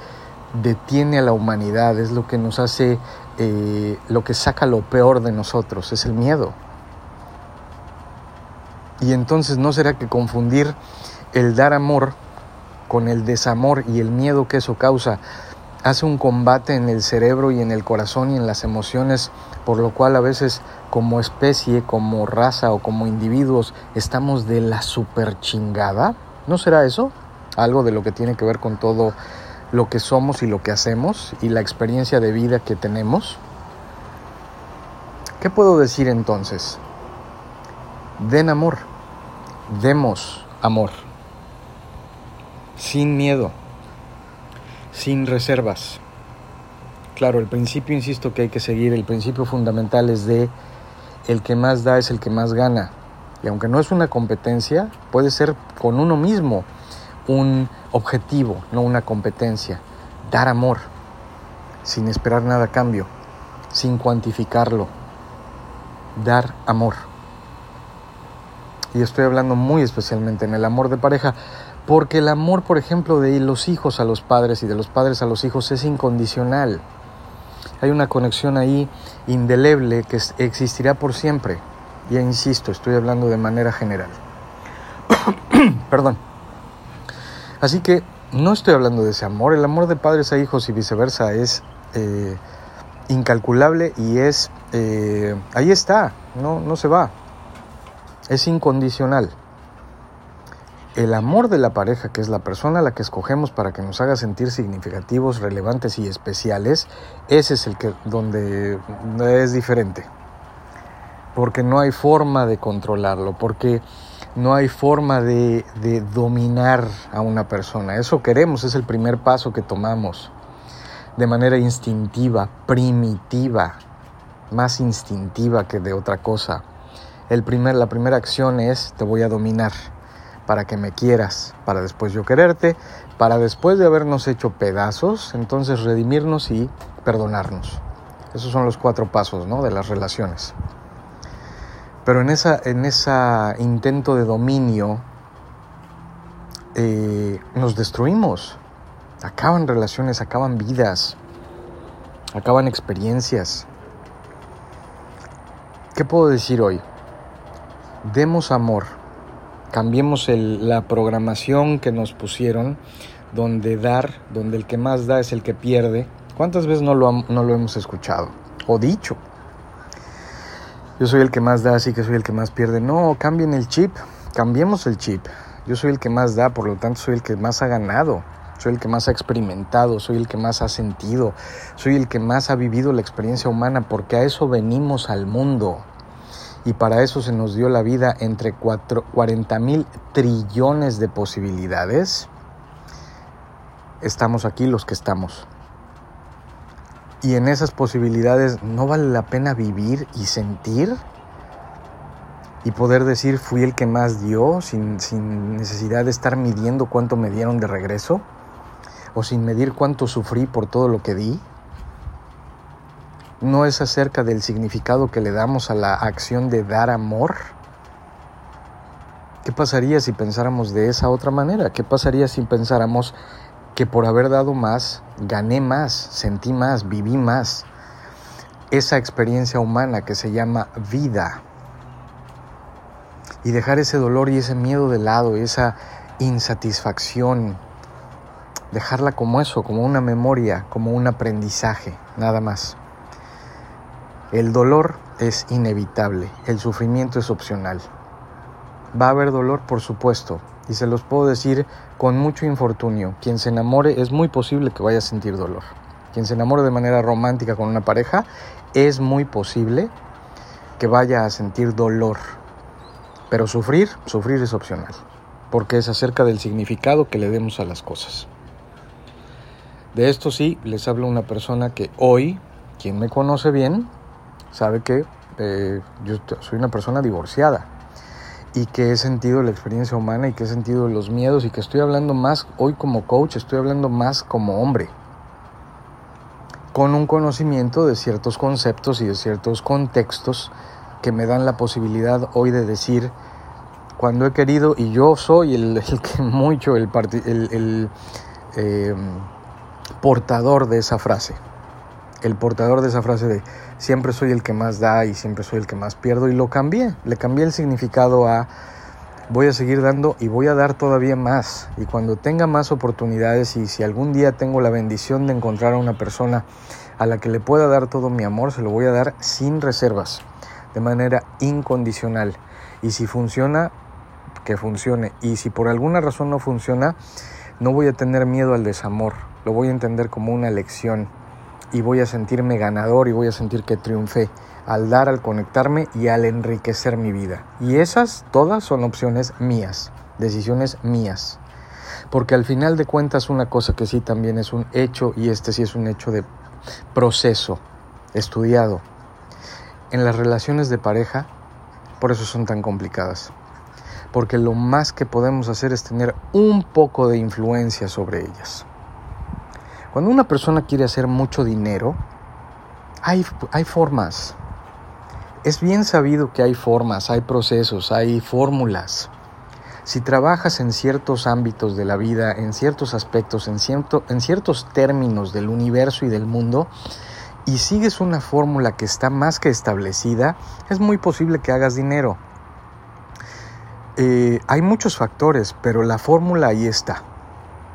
detiene 0.63 1.19
a 1.19 1.23
la 1.23 1.33
humanidad, 1.33 1.99
es 1.99 2.11
lo 2.11 2.27
que 2.27 2.39
nos 2.39 2.59
hace, 2.59 2.99
eh, 3.39 3.99
lo 4.09 4.25
que 4.25 4.35
saca 4.35 4.67
lo 4.67 4.81
peor 4.81 5.21
de 5.21 5.31
nosotros, 5.31 5.93
es 5.93 6.05
el 6.05 6.15
miedo. 6.15 6.53
Y 9.00 9.12
entonces 9.12 9.59
no 9.59 9.73
será 9.73 9.99
que 9.99 10.09
confundir 10.09 10.75
el 11.33 11.55
dar 11.55 11.73
amor 11.73 12.14
con 12.88 13.09
el 13.09 13.25
desamor 13.25 13.85
y 13.87 14.00
el 14.00 14.11
miedo 14.11 14.49
que 14.49 14.57
eso 14.59 14.75
causa 14.75 15.21
hace 15.85 16.07
un 16.07 16.19
combate 16.19 16.75
en 16.75 16.88
el 16.88 17.02
cerebro 17.02 17.50
y 17.50 17.61
en 17.61 17.71
el 17.71 17.85
corazón 17.85 18.31
y 18.31 18.37
en 18.37 18.47
las 18.47 18.64
emociones, 18.64 19.31
por 19.64 19.78
lo 19.78 19.90
cual 19.90 20.17
a 20.17 20.21
veces 20.21 20.61
como 20.90 21.21
especie, 21.21 21.83
como 21.83 22.26
raza 22.26 22.73
o 22.73 22.81
como 22.81 23.07
individuos 23.07 23.75
estamos 23.95 24.47
de 24.47 24.61
la 24.61 24.83
super 24.83 25.38
chingada. 25.40 26.14
¿No 26.47 26.59
será 26.59 26.85
eso? 26.85 27.12
Algo 27.57 27.83
de 27.83 27.93
lo 27.93 28.02
que 28.02 28.12
tiene 28.12 28.35
que 28.35 28.45
ver 28.45 28.59
con 28.59 28.78
todo 28.78 29.12
lo 29.71 29.88
que 29.88 30.00
somos 30.00 30.43
y 30.43 30.47
lo 30.47 30.62
que 30.62 30.73
hacemos 30.73 31.35
y 31.43 31.49
la 31.50 31.61
experiencia 31.61 32.21
de 32.21 32.33
vida 32.33 32.59
que 32.59 32.75
tenemos. 32.75 33.37
¿Qué 35.40 35.50
puedo 35.50 35.78
decir 35.78 36.09
entonces? 36.09 36.78
Den 38.31 38.49
amor, 38.49 38.78
demos 39.83 40.45
amor, 40.63 40.91
sin 42.77 43.17
miedo, 43.17 43.51
sin 44.93 45.27
reservas. 45.27 46.01
Claro, 47.15 47.39
el 47.39 47.47
principio, 47.47 47.95
insisto, 47.95 48.33
que 48.33 48.43
hay 48.43 48.49
que 48.49 48.61
seguir, 48.61 48.95
el 48.95 49.05
principio 49.05 49.45
fundamental 49.45 50.09
es 50.09 50.25
de 50.25 50.49
el 51.27 51.43
que 51.43 51.55
más 51.55 51.85
da 51.85 51.99
es 51.99 52.11
el 52.11 52.19
que 52.19 52.31
más 52.31 52.55
gana. 52.55 52.91
Y 53.43 53.49
aunque 53.49 53.69
no 53.69 53.79
es 53.79 53.91
una 53.93 54.09
competencia, 54.09 54.89
puede 55.13 55.31
ser 55.31 55.55
con 55.81 56.01
uno 56.01 56.17
mismo 56.17 56.65
un 57.27 57.69
objetivo, 57.93 58.57
no 58.73 58.81
una 58.81 59.03
competencia. 59.03 59.81
Dar 60.31 60.49
amor, 60.49 60.79
sin 61.83 62.09
esperar 62.09 62.43
nada 62.43 62.65
a 62.65 62.73
cambio, 62.73 63.07
sin 63.71 63.99
cuantificarlo. 63.99 64.89
Dar 66.25 66.55
amor. 66.67 67.08
Y 68.95 69.02
estoy 69.02 69.25
hablando 69.25 69.54
muy 69.54 69.83
especialmente 69.83 70.45
en 70.45 70.54
el 70.54 70.64
amor 70.64 70.88
de 70.88 70.97
pareja, 70.97 71.35
porque 71.87 72.18
el 72.18 72.28
amor, 72.28 72.62
por 72.62 72.78
ejemplo, 72.78 73.21
de 73.21 73.38
los 73.40 73.68
hijos 73.68 74.00
a 74.00 74.04
los 74.04 74.21
padres 74.21 74.62
y 74.62 74.66
de 74.66 74.75
los 74.75 74.88
padres 74.88 75.23
a 75.23 75.26
los 75.26 75.45
hijos 75.45 75.71
es 75.73 75.85
incondicional. 75.85 76.80
Hay 77.80 77.90
una 77.90 78.09
conexión 78.09 78.57
ahí 78.57 78.88
indeleble 79.26 80.04
que 80.04 80.18
existirá 80.38 80.95
por 80.95 81.14
siempre. 81.14 81.59
Ya 82.11 82.21
insisto, 82.21 82.73
estoy 82.73 82.95
hablando 82.95 83.28
de 83.28 83.37
manera 83.37 83.73
general. 83.73 84.09
Perdón. 85.90 86.16
Así 87.61 87.80
que 87.80 88.02
no 88.33 88.52
estoy 88.52 88.75
hablando 88.75 89.04
de 89.04 89.11
ese 89.11 89.25
amor. 89.25 89.54
El 89.54 89.64
amor 89.64 89.87
de 89.87 89.97
padres 89.97 90.33
a 90.33 90.38
hijos 90.38 90.68
y 90.68 90.73
viceversa 90.73 91.33
es 91.33 91.62
eh, 91.95 92.37
incalculable 93.09 93.92
y 93.97 94.18
es... 94.18 94.50
Eh, 94.73 95.35
ahí 95.54 95.71
está, 95.71 96.12
no, 96.40 96.61
no 96.61 96.76
se 96.76 96.88
va. 96.88 97.11
Es 98.29 98.47
incondicional. 98.47 99.31
El 100.97 101.15
amor 101.15 101.49
de 101.49 101.59
la 101.59 101.71
pareja, 101.71 102.09
que 102.09 102.21
es 102.21 102.29
la 102.29 102.41
persona 102.41 102.81
a 102.81 102.83
la 102.83 102.91
que 102.91 103.03
escogemos 103.03 103.53
para 103.53 103.73
que 103.73 103.83
nos 103.83 104.01
haga 104.01 104.17
sentir 104.17 104.51
significativos, 104.51 105.41
relevantes 105.41 105.99
y 105.99 106.09
especiales, 106.09 106.89
ese 107.29 107.55
es 107.55 107.67
el 107.67 107.79
que 107.79 107.95
donde 108.05 108.79
es 109.21 109.53
diferente. 109.53 110.05
Porque 111.35 111.63
no 111.63 111.79
hay 111.79 111.93
forma 111.93 112.47
de 112.47 112.59
controlarlo, 112.59 113.39
porque 113.39 113.81
no 114.35 114.55
hay 114.55 114.69
forma 114.69 115.21
de, 115.21 115.65
de, 115.81 116.01
dominar 116.01 116.85
a 117.13 117.21
una 117.21 117.49
persona. 117.49 117.97
Eso 117.97 118.23
queremos, 118.23 118.65
es 118.65 118.75
el 118.75 118.83
primer 118.83 119.19
paso 119.19 119.53
que 119.53 119.63
tomamos 119.63 120.33
de 121.17 121.27
manera 121.27 121.59
instintiva, 121.59 122.49
primitiva, 122.67 123.75
más 124.51 124.81
instintiva 124.81 125.67
que 125.67 125.81
de 125.81 125.93
otra 125.93 126.19
cosa. 126.19 126.63
El 127.31 127.43
primer, 127.43 127.75
la 127.75 127.89
primera 127.89 128.17
acción 128.17 128.59
es 128.59 128.95
te 128.97 129.05
voy 129.05 129.23
a 129.23 129.29
dominar 129.29 129.73
para 130.47 130.65
que 130.65 130.79
me 130.79 130.93
quieras, 130.93 131.55
para 131.67 131.83
después 131.83 132.15
yo 132.15 132.25
quererte, 132.25 132.75
para 133.19 133.37
después 133.37 133.79
de 133.79 133.85
habernos 133.85 134.27
hecho 134.29 134.51
pedazos, 134.51 135.35
entonces 135.35 135.83
redimirnos 135.83 136.51
y 136.51 136.71
perdonarnos. 137.05 137.83
Esos 138.33 138.51
son 138.51 138.65
los 138.65 138.79
cuatro 138.79 139.13
pasos 139.13 139.47
¿no? 139.47 139.63
de 139.63 139.71
las 139.71 139.89
relaciones. 139.89 140.55
Pero 142.07 142.23
en 142.23 142.31
ese 142.31 142.61
en 142.65 142.87
esa 142.87 143.55
intento 143.59 144.15
de 144.15 144.25
dominio 144.25 145.01
eh, 146.77 147.39
nos 147.55 147.77
destruimos. 147.77 148.57
Acaban 149.23 149.67
relaciones, 149.67 150.23
acaban 150.23 150.57
vidas, 150.57 151.19
acaban 152.35 152.69
experiencias. 152.69 153.67
¿Qué 155.95 156.07
puedo 156.07 156.29
decir 156.29 156.63
hoy? 156.63 156.81
Demos 158.12 158.53
amor, 158.53 158.85
cambiemos 159.71 160.29
el, 160.29 160.69
la 160.69 160.83
programación 160.83 161.79
que 161.79 161.93
nos 161.93 162.12
pusieron, 162.12 162.79
donde 163.35 163.77
dar, 163.77 164.15
donde 164.33 164.57
el 164.57 164.67
que 164.67 164.79
más 164.79 165.07
da 165.07 165.21
es 165.21 165.33
el 165.33 165.43
que 165.43 165.55
pierde. 165.55 166.07
¿Cuántas 166.37 166.67
veces 166.67 166.83
no 166.83 166.95
lo, 166.95 167.12
no 167.12 167.43
lo 167.43 167.55
hemos 167.55 167.77
escuchado 167.77 168.31
o 168.67 168.79
dicho? 168.79 169.17
yo 171.00 171.07
soy 171.07 171.21
el 171.21 171.31
que 171.31 171.41
más 171.41 171.62
da, 171.62 171.77
así 171.77 171.93
que 171.93 172.03
soy 172.03 172.17
el 172.17 172.23
que 172.23 172.33
más 172.33 172.50
pierde. 172.50 172.81
No, 172.81 173.17
cambien 173.19 173.55
el 173.55 173.69
chip, 173.69 173.95
cambiemos 174.35 174.87
el 174.87 174.97
chip. 174.97 175.25
Yo 175.67 175.77
soy 175.77 175.91
el 175.91 175.99
que 175.99 176.09
más 176.09 176.35
da, 176.35 176.50
por 176.50 176.67
lo 176.67 176.77
tanto 176.77 177.00
soy 177.00 177.15
el 177.15 177.23
que 177.23 177.37
más 177.37 177.62
ha 177.62 177.69
ganado, 177.69 178.23
soy 178.59 178.73
el 178.73 178.81
que 178.81 178.88
más 178.88 179.07
ha 179.07 179.12
experimentado, 179.12 180.00
soy 180.00 180.17
el 180.17 180.27
que 180.27 180.37
más 180.37 180.62
ha 180.62 180.69
sentido, 180.69 181.35
soy 181.77 181.95
el 181.95 182.09
que 182.09 182.19
más 182.19 182.50
ha 182.50 182.57
vivido 182.57 182.93
la 182.93 183.00
experiencia 183.00 183.49
humana, 183.49 183.83
porque 183.83 184.17
a 184.17 184.25
eso 184.25 184.49
venimos 184.49 185.11
al 185.11 185.27
mundo. 185.27 185.85
Y 186.69 186.75
para 186.75 187.03
eso 187.03 187.23
se 187.23 187.33
nos 187.33 187.55
dio 187.55 187.71
la 187.71 187.81
vida 187.81 188.15
entre 188.21 188.53
40 188.53 189.59
mil 189.59 189.87
trillones 190.13 190.99
de 190.99 191.09
posibilidades. 191.09 192.29
Estamos 194.03 194.45
aquí 194.45 194.67
los 194.67 194.85
que 194.85 194.93
estamos. 194.93 195.47
Y 197.23 197.37
en 197.37 197.49
esas 197.49 197.71
posibilidades 197.71 198.63
no 198.63 198.87
vale 198.87 199.09
la 199.09 199.23
pena 199.23 199.55
vivir 199.55 200.07
y 200.15 200.27
sentir 200.27 200.95
y 202.65 202.71
poder 202.73 203.05
decir 203.05 203.39
fui 203.39 203.63
el 203.63 203.75
que 203.75 203.87
más 203.87 204.23
dio 204.23 204.61
sin, 204.61 205.01
sin, 205.01 205.57
necesidad 205.57 206.05
de 206.05 206.11
estar 206.11 206.37
midiendo 206.37 206.85
cuánto 206.85 207.17
me 207.17 207.31
dieron 207.31 207.61
de 207.61 207.67
regreso 207.67 208.21
o 209.15 209.23
sin 209.23 209.43
medir 209.43 209.73
cuánto 209.73 210.07
sufrí 210.07 210.45
por 210.45 210.67
todo 210.67 210.87
lo 210.87 211.03
que 211.03 211.15
di. 211.15 211.41
No 213.40 213.66
es 213.66 213.80
acerca 213.80 214.25
del 214.25 214.42
significado 214.42 215.11
que 215.11 215.21
le 215.21 215.30
damos 215.30 215.71
a 215.71 215.75
la 215.75 215.95
acción 215.95 216.50
de 216.50 216.64
dar 216.64 216.90
amor. 216.90 217.37
¿Qué 219.45 219.52
pasaría 219.52 220.00
si 220.00 220.12
pensáramos 220.12 220.73
de 220.73 220.88
esa 220.88 221.09
otra 221.09 221.30
manera? 221.30 221.71
¿Qué 221.71 221.85
pasaría 221.85 222.26
si 222.28 222.42
pensáramos 222.42 223.14
que 223.78 223.87
por 223.87 224.07
haber 224.07 224.28
dado 224.28 224.54
más, 224.54 225.04
gané 225.21 225.61
más, 225.61 225.92
sentí 225.92 226.52
más, 226.52 226.88
viví 226.88 227.16
más. 227.16 227.64
Esa 228.73 228.97
experiencia 228.97 229.61
humana 229.61 230.04
que 230.04 230.16
se 230.16 230.33
llama 230.33 230.66
vida. 230.90 231.42
Y 233.45 233.52
dejar 233.52 233.78
ese 233.78 233.99
dolor 233.99 234.30
y 234.30 234.38
ese 234.38 234.57
miedo 234.57 234.88
de 234.88 234.99
lado, 234.99 235.37
esa 235.37 235.76
insatisfacción, 236.18 237.57
dejarla 238.73 239.12
como 239.12 239.40
eso, 239.40 239.62
como 239.62 239.85
una 239.85 240.00
memoria, 240.00 240.66
como 240.71 240.90
un 240.90 241.07
aprendizaje, 241.07 241.97
nada 242.16 242.40
más. 242.40 242.76
El 244.31 244.53
dolor 244.53 244.97
es 245.21 245.47
inevitable, 245.49 246.29
el 246.47 246.59
sufrimiento 246.59 247.19
es 247.19 247.31
opcional. 247.31 247.81
Va 249.01 249.07
a 249.07 249.11
haber 249.11 249.33
dolor, 249.33 249.61
por 249.61 249.81
supuesto, 249.81 250.43
y 250.69 250.75
se 250.75 250.87
los 250.87 251.03
puedo 251.03 251.27
decir 251.27 251.65
con 251.97 252.19
mucho 252.19 252.45
infortunio. 252.45 253.15
Quien 253.23 253.39
se 253.39 253.49
enamore 253.49 254.03
es 254.03 254.13
muy 254.13 254.29
posible 254.29 254.71
que 254.71 254.83
vaya 254.83 254.99
a 254.99 255.01
sentir 255.01 255.39
dolor. 255.39 255.63
Quien 256.13 256.27
se 256.27 256.35
enamore 256.35 256.63
de 256.63 256.71
manera 256.71 257.01
romántica 257.01 257.57
con 257.57 257.69
una 257.69 257.81
pareja 257.81 258.27
es 258.75 259.01
muy 259.01 259.25
posible 259.25 259.89
que 260.79 260.89
vaya 260.89 261.25
a 261.25 261.31
sentir 261.31 261.75
dolor. 261.75 262.19
Pero 263.31 263.47
sufrir, 263.47 263.89
sufrir 264.05 264.43
es 264.43 264.53
opcional, 264.53 264.93
porque 265.51 265.79
es 265.79 265.89
acerca 265.89 266.25
del 266.25 266.39
significado 266.39 267.09
que 267.09 267.17
le 267.17 267.31
demos 267.31 267.61
a 267.61 267.65
las 267.65 267.83
cosas. 267.83 268.27
De 269.95 270.11
esto 270.11 270.31
sí, 270.31 270.59
les 270.65 270.87
habla 270.87 271.07
una 271.07 271.23
persona 271.23 271.71
que 271.71 271.91
hoy, 271.97 272.39
quien 272.79 272.99
me 272.99 273.09
conoce 273.09 273.51
bien, 273.51 273.89
sabe 274.50 274.81
que 274.81 275.05
eh, 275.38 275.81
yo 276.05 276.17
soy 276.40 276.59
una 276.59 276.69
persona 276.69 277.00
divorciada 277.00 277.67
y 278.55 278.67
que 278.67 278.93
he 278.93 278.97
sentido 278.97 279.43
la 279.43 279.50
experiencia 279.50 279.97
humana 279.97 280.28
y 280.28 280.33
que 280.33 280.45
he 280.45 280.47
sentido 280.47 280.88
los 280.88 281.11
miedos 281.11 281.45
y 281.45 281.50
que 281.50 281.61
estoy 281.61 281.81
hablando 281.81 282.14
más 282.14 282.47
hoy 282.57 282.75
como 282.75 283.07
coach, 283.07 283.37
estoy 283.37 283.59
hablando 283.59 283.88
más 283.88 284.23
como 284.23 284.61
hombre, 284.61 284.88
con 286.73 286.95
un 286.95 287.07
conocimiento 287.07 287.87
de 287.87 287.95
ciertos 287.95 288.38
conceptos 288.38 289.00
y 289.00 289.07
de 289.07 289.14
ciertos 289.14 289.62
contextos 289.62 290.50
que 291.02 291.12
me 291.12 291.26
dan 291.26 291.45
la 291.45 291.57
posibilidad 291.57 292.31
hoy 292.35 292.50
de 292.50 292.64
decir 292.64 293.11
cuando 293.97 294.26
he 294.26 294.33
querido 294.33 294.75
y 294.76 294.93
yo 294.93 295.17
soy 295.17 295.55
el, 295.55 295.83
que 296.17 296.23
mucho 296.23 296.76
el, 296.76 296.88
el, 297.25 297.90
eh, 298.57 298.95
portador 300.00 300.69
de 300.69 300.78
esa 300.78 300.99
frase 300.99 301.35
el 302.23 302.35
portador 302.37 302.81
de 302.81 302.89
esa 302.89 303.03
frase 303.03 303.27
de 303.27 303.43
siempre 303.79 304.13
soy 304.13 304.33
el 304.33 304.43
que 304.43 304.53
más 304.53 304.81
da 304.81 305.05
y 305.05 305.15
siempre 305.15 305.45
soy 305.45 305.61
el 305.61 305.67
que 305.67 305.77
más 305.77 305.95
pierdo 305.95 306.29
y 306.29 306.35
lo 306.35 306.49
cambié, 306.49 306.95
le 307.05 307.17
cambié 307.17 307.45
el 307.45 307.53
significado 307.53 308.27
a 308.27 308.49
voy 309.31 309.47
a 309.47 309.53
seguir 309.53 309.83
dando 309.83 310.17
y 310.19 310.29
voy 310.29 310.47
a 310.47 310.55
dar 310.55 310.75
todavía 310.75 311.15
más 311.15 311.69
y 311.77 311.85
cuando 311.85 312.17
tenga 312.17 312.47
más 312.47 312.73
oportunidades 312.73 313.57
y 313.57 313.67
si 313.67 313.83
algún 313.83 314.13
día 314.13 314.33
tengo 314.33 314.61
la 314.61 314.71
bendición 314.71 315.27
de 315.27 315.35
encontrar 315.35 315.75
a 315.75 315.79
una 315.79 315.99
persona 315.99 316.45
a 316.99 317.07
la 317.07 317.19
que 317.19 317.29
le 317.29 317.41
pueda 317.41 317.69
dar 317.69 317.87
todo 317.87 318.11
mi 318.11 318.25
amor, 318.25 318.53
se 318.53 318.63
lo 318.63 318.71
voy 318.71 318.87
a 318.87 318.91
dar 318.91 319.15
sin 319.21 319.61
reservas, 319.61 320.23
de 320.75 320.81
manera 320.81 321.23
incondicional. 321.41 322.37
Y 322.83 322.91
si 322.91 323.07
funciona, 323.07 323.71
que 324.45 324.57
funcione. 324.57 325.13
Y 325.23 325.37
si 325.37 325.51
por 325.51 325.69
alguna 325.69 326.01
razón 326.01 326.31
no 326.31 326.39
funciona, 326.39 326.97
no 327.61 327.73
voy 327.73 327.87
a 327.87 327.93
tener 327.93 328.27
miedo 328.27 328.55
al 328.55 328.65
desamor, 328.65 329.15
lo 329.45 329.53
voy 329.53 329.69
a 329.69 329.71
entender 329.71 330.11
como 330.11 330.33
una 330.33 330.51
lección 330.51 331.09
y 331.73 331.81
voy 331.81 332.01
a 332.01 332.07
sentirme 332.07 332.59
ganador 332.59 333.09
y 333.09 333.13
voy 333.13 333.27
a 333.27 333.33
sentir 333.33 333.63
que 333.63 333.77
triunfé 333.77 334.29
al 334.67 334.91
dar, 334.91 335.09
al 335.09 335.23
conectarme 335.23 335.89
y 335.95 336.09
al 336.09 336.25
enriquecer 336.25 336.97
mi 336.97 337.13
vida. 337.13 337.45
Y 337.61 337.77
esas 337.77 338.25
todas 338.31 338.65
son 338.65 338.85
opciones 338.85 339.33
mías, 339.39 339.93
decisiones 340.19 340.79
mías. 340.83 341.39
Porque 342.11 342.35
al 342.35 342.45
final 342.45 342.77
de 342.77 342.85
cuentas 342.85 343.31
una 343.31 343.51
cosa 343.51 343.75
que 343.75 343.87
sí 343.87 344.01
también 344.01 344.39
es 344.39 344.53
un 344.53 344.67
hecho 344.73 345.13
y 345.17 345.31
este 345.31 345.53
sí 345.53 345.63
es 345.63 345.75
un 345.75 345.87
hecho 345.87 346.11
de 346.11 346.25
proceso 346.95 347.59
estudiado. 348.15 348.81
En 349.91 350.05
las 350.05 350.17
relaciones 350.17 350.69
de 350.69 350.79
pareja, 350.79 351.27
por 352.01 352.13
eso 352.13 352.25
son 352.25 352.45
tan 352.45 352.63
complicadas. 352.63 353.31
Porque 354.13 354.39
lo 354.39 354.55
más 354.55 354.93
que 354.93 355.07
podemos 355.07 355.49
hacer 355.49 355.73
es 355.73 355.83
tener 355.83 356.15
un 356.33 356.63
poco 356.63 357.09
de 357.09 357.19
influencia 357.19 357.89
sobre 357.89 358.21
ellas. 358.21 358.67
Cuando 359.92 360.11
una 360.11 360.25
persona 360.25 360.66
quiere 360.66 360.85
hacer 360.85 361.07
mucho 361.07 361.45
dinero, 361.45 361.97
hay, 363.02 363.25
hay 363.52 363.64
formas. 363.64 364.35
Es 365.45 365.61
bien 365.61 365.85
sabido 365.85 366.33
que 366.33 366.42
hay 366.42 366.54
formas, 366.54 367.11
hay 367.11 367.23
procesos, 367.23 367.90
hay 367.90 368.21
fórmulas. 368.21 369.11
Si 369.85 370.02
trabajas 370.02 370.61
en 370.61 370.73
ciertos 370.73 371.26
ámbitos 371.26 371.75
de 371.75 371.87
la 371.87 371.97
vida, 371.97 372.33
en 372.33 372.52
ciertos 372.52 372.92
aspectos, 372.92 373.49
en, 373.49 373.59
cierto, 373.59 374.04
en 374.11 374.21
ciertos 374.21 374.68
términos 374.75 375.33
del 375.33 375.49
universo 375.49 376.04
y 376.04 376.11
del 376.11 376.26
mundo, 376.26 376.68
y 377.47 377.57
sigues 377.57 378.02
una 378.02 378.21
fórmula 378.21 378.76
que 378.76 378.85
está 378.85 379.09
más 379.09 379.40
que 379.40 379.49
establecida, 379.49 380.37
es 380.68 380.80
muy 380.80 380.99
posible 380.99 381.38
que 381.38 381.52
hagas 381.52 381.75
dinero. 381.75 382.18
Eh, 383.97 384.40
hay 384.47 384.61
muchos 384.61 384.99
factores, 384.99 385.57
pero 385.62 385.83
la 385.83 385.97
fórmula 385.97 386.49
ahí 386.49 386.66
está. 386.66 387.02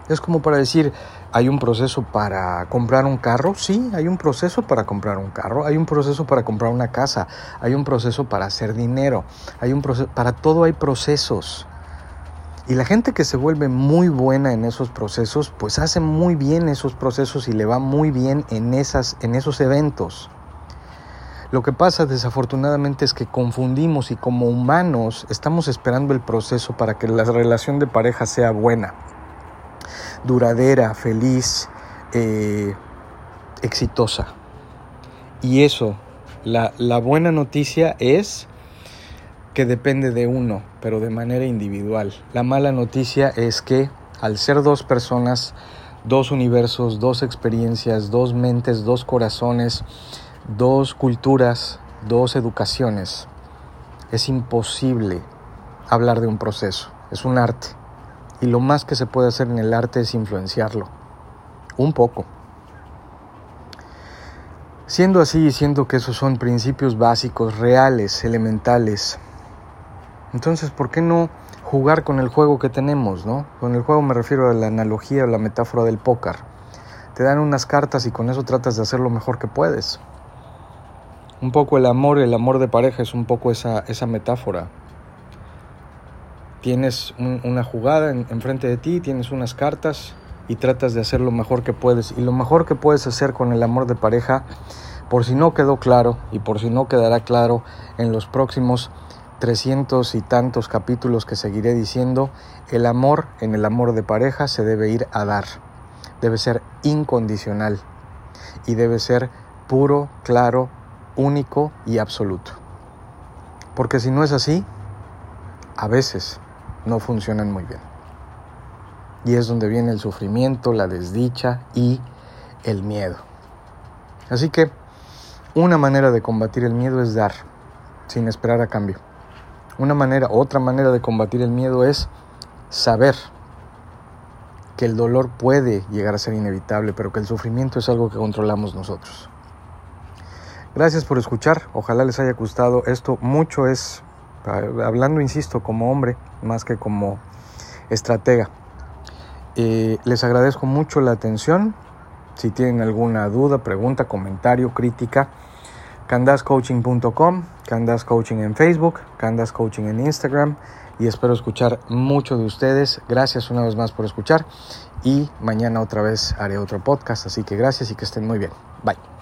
Es 0.10 0.22
como 0.22 0.44
para 0.44 0.58
decir, 0.58 0.94
¿hay 1.34 1.50
un 1.50 1.58
proceso 1.58 2.04
para 2.04 2.68
comprar 2.70 3.06
un 3.06 3.18
carro? 3.18 3.56
Sí, 3.56 3.92
hay 3.94 4.08
un 4.08 4.18
proceso 4.18 4.62
para 4.62 4.86
comprar 4.86 5.18
un 5.18 5.32
carro, 5.32 5.66
hay 5.66 5.76
un 5.76 5.86
proceso 5.86 6.26
para 6.26 6.46
comprar 6.46 6.72
una 6.72 6.92
casa, 6.92 7.28
hay 7.60 7.74
un 7.74 7.84
proceso 7.84 8.26
para 8.26 8.46
hacer 8.46 8.76
dinero, 8.76 9.26
hay 9.60 9.74
un 9.74 9.82
proceso, 9.82 10.08
para 10.14 10.32
todo 10.32 10.64
hay 10.64 10.74
procesos. 10.74 11.68
Y 12.68 12.76
la 12.76 12.86
gente 12.86 13.14
que 13.14 13.26
se 13.26 13.36
vuelve 13.36 13.68
muy 13.68 14.08
buena 14.10 14.54
en 14.54 14.64
esos 14.64 14.90
procesos, 14.90 15.52
pues 15.58 15.80
hace 15.80 16.00
muy 16.00 16.36
bien 16.36 16.70
esos 16.70 16.94
procesos 16.94 17.48
y 17.48 17.52
le 17.52 17.66
va 17.66 17.80
muy 17.80 18.12
bien 18.12 18.46
en, 18.52 18.74
esas, 18.74 19.18
en 19.22 19.36
esos 19.36 19.60
eventos. 19.60 20.30
Lo 21.52 21.62
que 21.62 21.74
pasa 21.74 22.06
desafortunadamente 22.06 23.06
es 23.06 23.14
que 23.14 23.26
confundimos 23.26 24.12
y 24.12 24.16
como 24.16 24.48
humanos 24.48 25.26
estamos 25.30 25.68
esperando 25.68 26.14
el 26.14 26.22
proceso 26.22 26.78
para 26.78 26.98
que 26.98 27.08
la 27.08 27.24
relación 27.26 27.80
de 27.80 27.88
pareja 27.88 28.26
sea 28.26 28.52
buena 28.52 28.94
duradera, 30.26 30.94
feliz, 30.94 31.70
eh, 32.14 32.74
exitosa. 33.62 34.28
Y 35.42 35.64
eso, 35.64 35.96
la, 36.46 36.74
la 36.78 37.00
buena 37.00 37.32
noticia 37.32 37.96
es 38.00 38.48
que 39.54 39.66
depende 39.66 40.12
de 40.12 40.28
uno, 40.28 40.64
pero 40.82 41.00
de 41.00 41.10
manera 41.10 41.46
individual. 41.46 42.14
La 42.34 42.44
mala 42.44 42.72
noticia 42.72 43.30
es 43.30 43.62
que 43.62 43.90
al 44.22 44.38
ser 44.38 44.64
dos 44.64 44.84
personas, 44.84 45.54
dos 46.06 46.32
universos, 46.32 47.00
dos 47.00 47.24
experiencias, 47.24 48.10
dos 48.10 48.34
mentes, 48.34 48.84
dos 48.84 49.06
corazones, 49.06 49.84
dos 50.58 50.94
culturas, 50.94 51.80
dos 52.08 52.36
educaciones, 52.36 53.28
es 54.12 54.30
imposible 54.30 55.22
hablar 55.90 56.22
de 56.22 56.28
un 56.28 56.38
proceso, 56.38 56.90
es 57.12 57.26
un 57.26 57.38
arte 57.38 57.83
y 58.42 58.48
lo 58.48 58.60
más 58.60 58.86
que 58.86 58.96
se 58.96 59.06
puede 59.06 59.28
hacer 59.28 59.48
en 59.48 59.60
el 59.60 59.74
arte 59.74 60.02
es 60.02 60.14
influenciarlo. 60.14 60.88
Un 61.78 61.94
poco. 61.94 62.26
Siendo 64.86 65.22
así 65.22 65.48
y 65.48 65.52
siendo 65.52 65.88
que 65.88 65.98
esos 65.98 66.18
son 66.18 66.38
principios 66.38 66.98
básicos, 66.98 67.58
reales, 67.58 68.24
elementales, 68.24 69.18
entonces, 70.34 70.72
¿por 70.72 70.90
qué 70.90 71.02
no 71.02 71.30
jugar 71.64 72.04
con 72.04 72.20
el 72.20 72.28
juego 72.28 72.58
que 72.58 72.70
tenemos, 72.70 73.26
no? 73.26 73.46
Con 73.60 73.76
el 73.76 73.84
juego 73.84 74.02
me 74.02 74.14
refiero 74.14 74.50
a 74.50 74.54
la 74.54 74.68
analogía 74.68 75.24
o 75.24 75.28
la 75.28 75.38
metáfora 75.38 75.84
del 75.84 76.00
póker. 76.00 76.38
Te 77.14 77.24
dan 77.24 77.38
unas 77.40 77.68
cartas 77.68 78.06
y 78.08 78.12
con 78.12 78.30
eso 78.30 78.44
tratas 78.44 78.76
de 78.76 78.82
hacer 78.82 79.00
lo 79.00 79.12
mejor 79.12 79.38
que 79.38 79.48
puedes. 79.48 80.00
Un 81.42 81.52
poco 81.52 81.78
el 81.78 81.86
amor, 81.86 82.18
el 82.18 82.34
amor 82.34 82.58
de 82.58 82.68
pareja 82.68 83.04
es 83.04 83.14
un 83.14 83.26
poco 83.26 83.52
esa, 83.52 83.80
esa 83.88 84.08
metáfora 84.08 84.70
tienes 86.64 87.14
una 87.18 87.66
jugada 87.66 88.12
enfrente 88.12 88.68
de 88.70 88.78
ti, 88.78 89.02
tienes 89.02 89.32
unas 89.32 89.54
cartas 89.54 90.14
y 90.48 90.56
tratas 90.56 90.94
de 90.94 91.02
hacer 91.02 91.20
lo 91.20 91.30
mejor 91.30 91.62
que 91.62 91.74
puedes. 91.74 92.14
Y 92.18 92.22
lo 92.22 92.32
mejor 92.32 92.66
que 92.66 92.74
puedes 92.74 93.06
hacer 93.06 93.34
con 93.34 93.52
el 93.52 93.62
amor 93.62 93.86
de 93.86 93.96
pareja, 93.96 94.46
por 95.10 95.26
si 95.26 95.36
no 95.36 95.54
quedó 95.54 95.76
claro 95.76 96.18
y 96.32 96.40
por 96.40 96.62
si 96.62 96.70
no 96.70 96.88
quedará 96.88 97.20
claro 97.20 97.64
en 97.98 98.14
los 98.14 98.28
próximos 98.28 98.92
300 99.40 100.16
y 100.16 100.22
tantos 100.22 100.70
capítulos 100.70 101.26
que 101.26 101.36
seguiré 101.36 101.74
diciendo, 101.74 102.30
el 102.72 102.86
amor 102.86 103.26
en 103.42 103.56
el 103.56 103.66
amor 103.66 103.92
de 103.92 104.04
pareja 104.04 104.48
se 104.48 104.64
debe 104.64 104.90
ir 104.90 105.06
a 105.12 105.26
dar. 105.26 105.44
Debe 106.22 106.38
ser 106.38 106.62
incondicional 106.84 107.82
y 108.66 108.76
debe 108.76 109.00
ser 109.00 109.30
puro, 109.68 110.08
claro, 110.24 110.70
único 111.18 111.74
y 111.86 111.98
absoluto. 111.98 112.54
Porque 113.76 114.00
si 114.00 114.12
no 114.12 114.24
es 114.24 114.32
así, 114.32 114.64
a 115.76 115.90
veces 115.90 116.40
no 116.86 117.00
funcionan 117.00 117.52
muy 117.52 117.64
bien. 117.64 117.80
Y 119.26 119.36
es 119.36 119.48
donde 119.48 119.68
viene 119.68 119.92
el 119.92 120.00
sufrimiento, 120.00 120.74
la 120.74 120.88
desdicha 120.88 121.62
y 121.74 122.02
el 122.64 122.84
miedo. 122.84 123.16
Así 124.30 124.50
que 124.50 124.72
una 125.56 125.78
manera 125.78 126.12
de 126.12 126.22
combatir 126.22 126.64
el 126.64 126.74
miedo 126.74 127.02
es 127.02 127.14
dar, 127.14 127.34
sin 128.08 128.28
esperar 128.28 128.62
a 128.62 128.68
cambio. 128.68 128.98
Una 129.78 129.94
manera, 129.94 130.28
otra 130.30 130.60
manera 130.60 130.92
de 130.92 131.02
combatir 131.02 131.42
el 131.42 131.52
miedo 131.52 131.84
es 131.84 132.10
saber 132.70 133.16
que 134.78 134.86
el 134.86 134.98
dolor 134.98 135.30
puede 135.30 135.86
llegar 135.92 136.16
a 136.16 136.18
ser 136.18 136.34
inevitable, 136.34 136.94
pero 136.94 137.12
que 137.12 137.20
el 137.20 137.28
sufrimiento 137.28 137.80
es 137.80 137.90
algo 137.90 138.10
que 138.10 138.18
controlamos 138.18 138.76
nosotros. 138.76 139.30
Gracias 140.76 141.06
por 141.06 141.20
escuchar, 141.20 141.64
ojalá 141.74 142.04
les 142.04 142.20
haya 142.20 142.34
gustado 142.34 142.84
esto. 142.88 143.20
Mucho 143.22 143.68
es 143.68 144.02
hablando, 144.46 145.22
insisto, 145.22 145.62
como 145.62 145.92
hombre 145.92 146.18
más 146.42 146.66
que 146.66 146.78
como 146.78 147.20
estratega. 147.90 148.50
Eh, 149.56 149.98
les 150.04 150.24
agradezco 150.24 150.66
mucho 150.66 151.02
la 151.02 151.12
atención. 151.12 151.76
Si 152.36 152.50
tienen 152.50 152.82
alguna 152.82 153.30
duda, 153.30 153.60
pregunta, 153.60 154.06
comentario, 154.06 154.74
crítica, 154.74 155.30
candascoaching.com, 156.08 157.44
Candas 157.68 158.04
Coaching 158.04 158.38
en 158.38 158.56
Facebook, 158.56 159.00
Candas 159.18 159.52
Coaching 159.52 159.84
en 159.84 160.00
Instagram 160.00 160.56
y 161.00 161.08
espero 161.08 161.34
escuchar 161.34 161.80
mucho 161.90 162.38
de 162.38 162.46
ustedes. 162.46 163.02
Gracias 163.08 163.52
una 163.52 163.64
vez 163.64 163.76
más 163.76 163.92
por 163.92 164.06
escuchar 164.06 164.46
y 165.04 165.30
mañana 165.42 165.82
otra 165.82 166.02
vez 166.02 166.36
haré 166.40 166.58
otro 166.58 166.84
podcast, 166.84 167.28
así 167.28 167.44
que 167.44 167.56
gracias 167.56 167.92
y 167.92 167.96
que 167.96 168.06
estén 168.06 168.26
muy 168.28 168.40
bien. 168.40 168.52
Bye. 168.84 169.13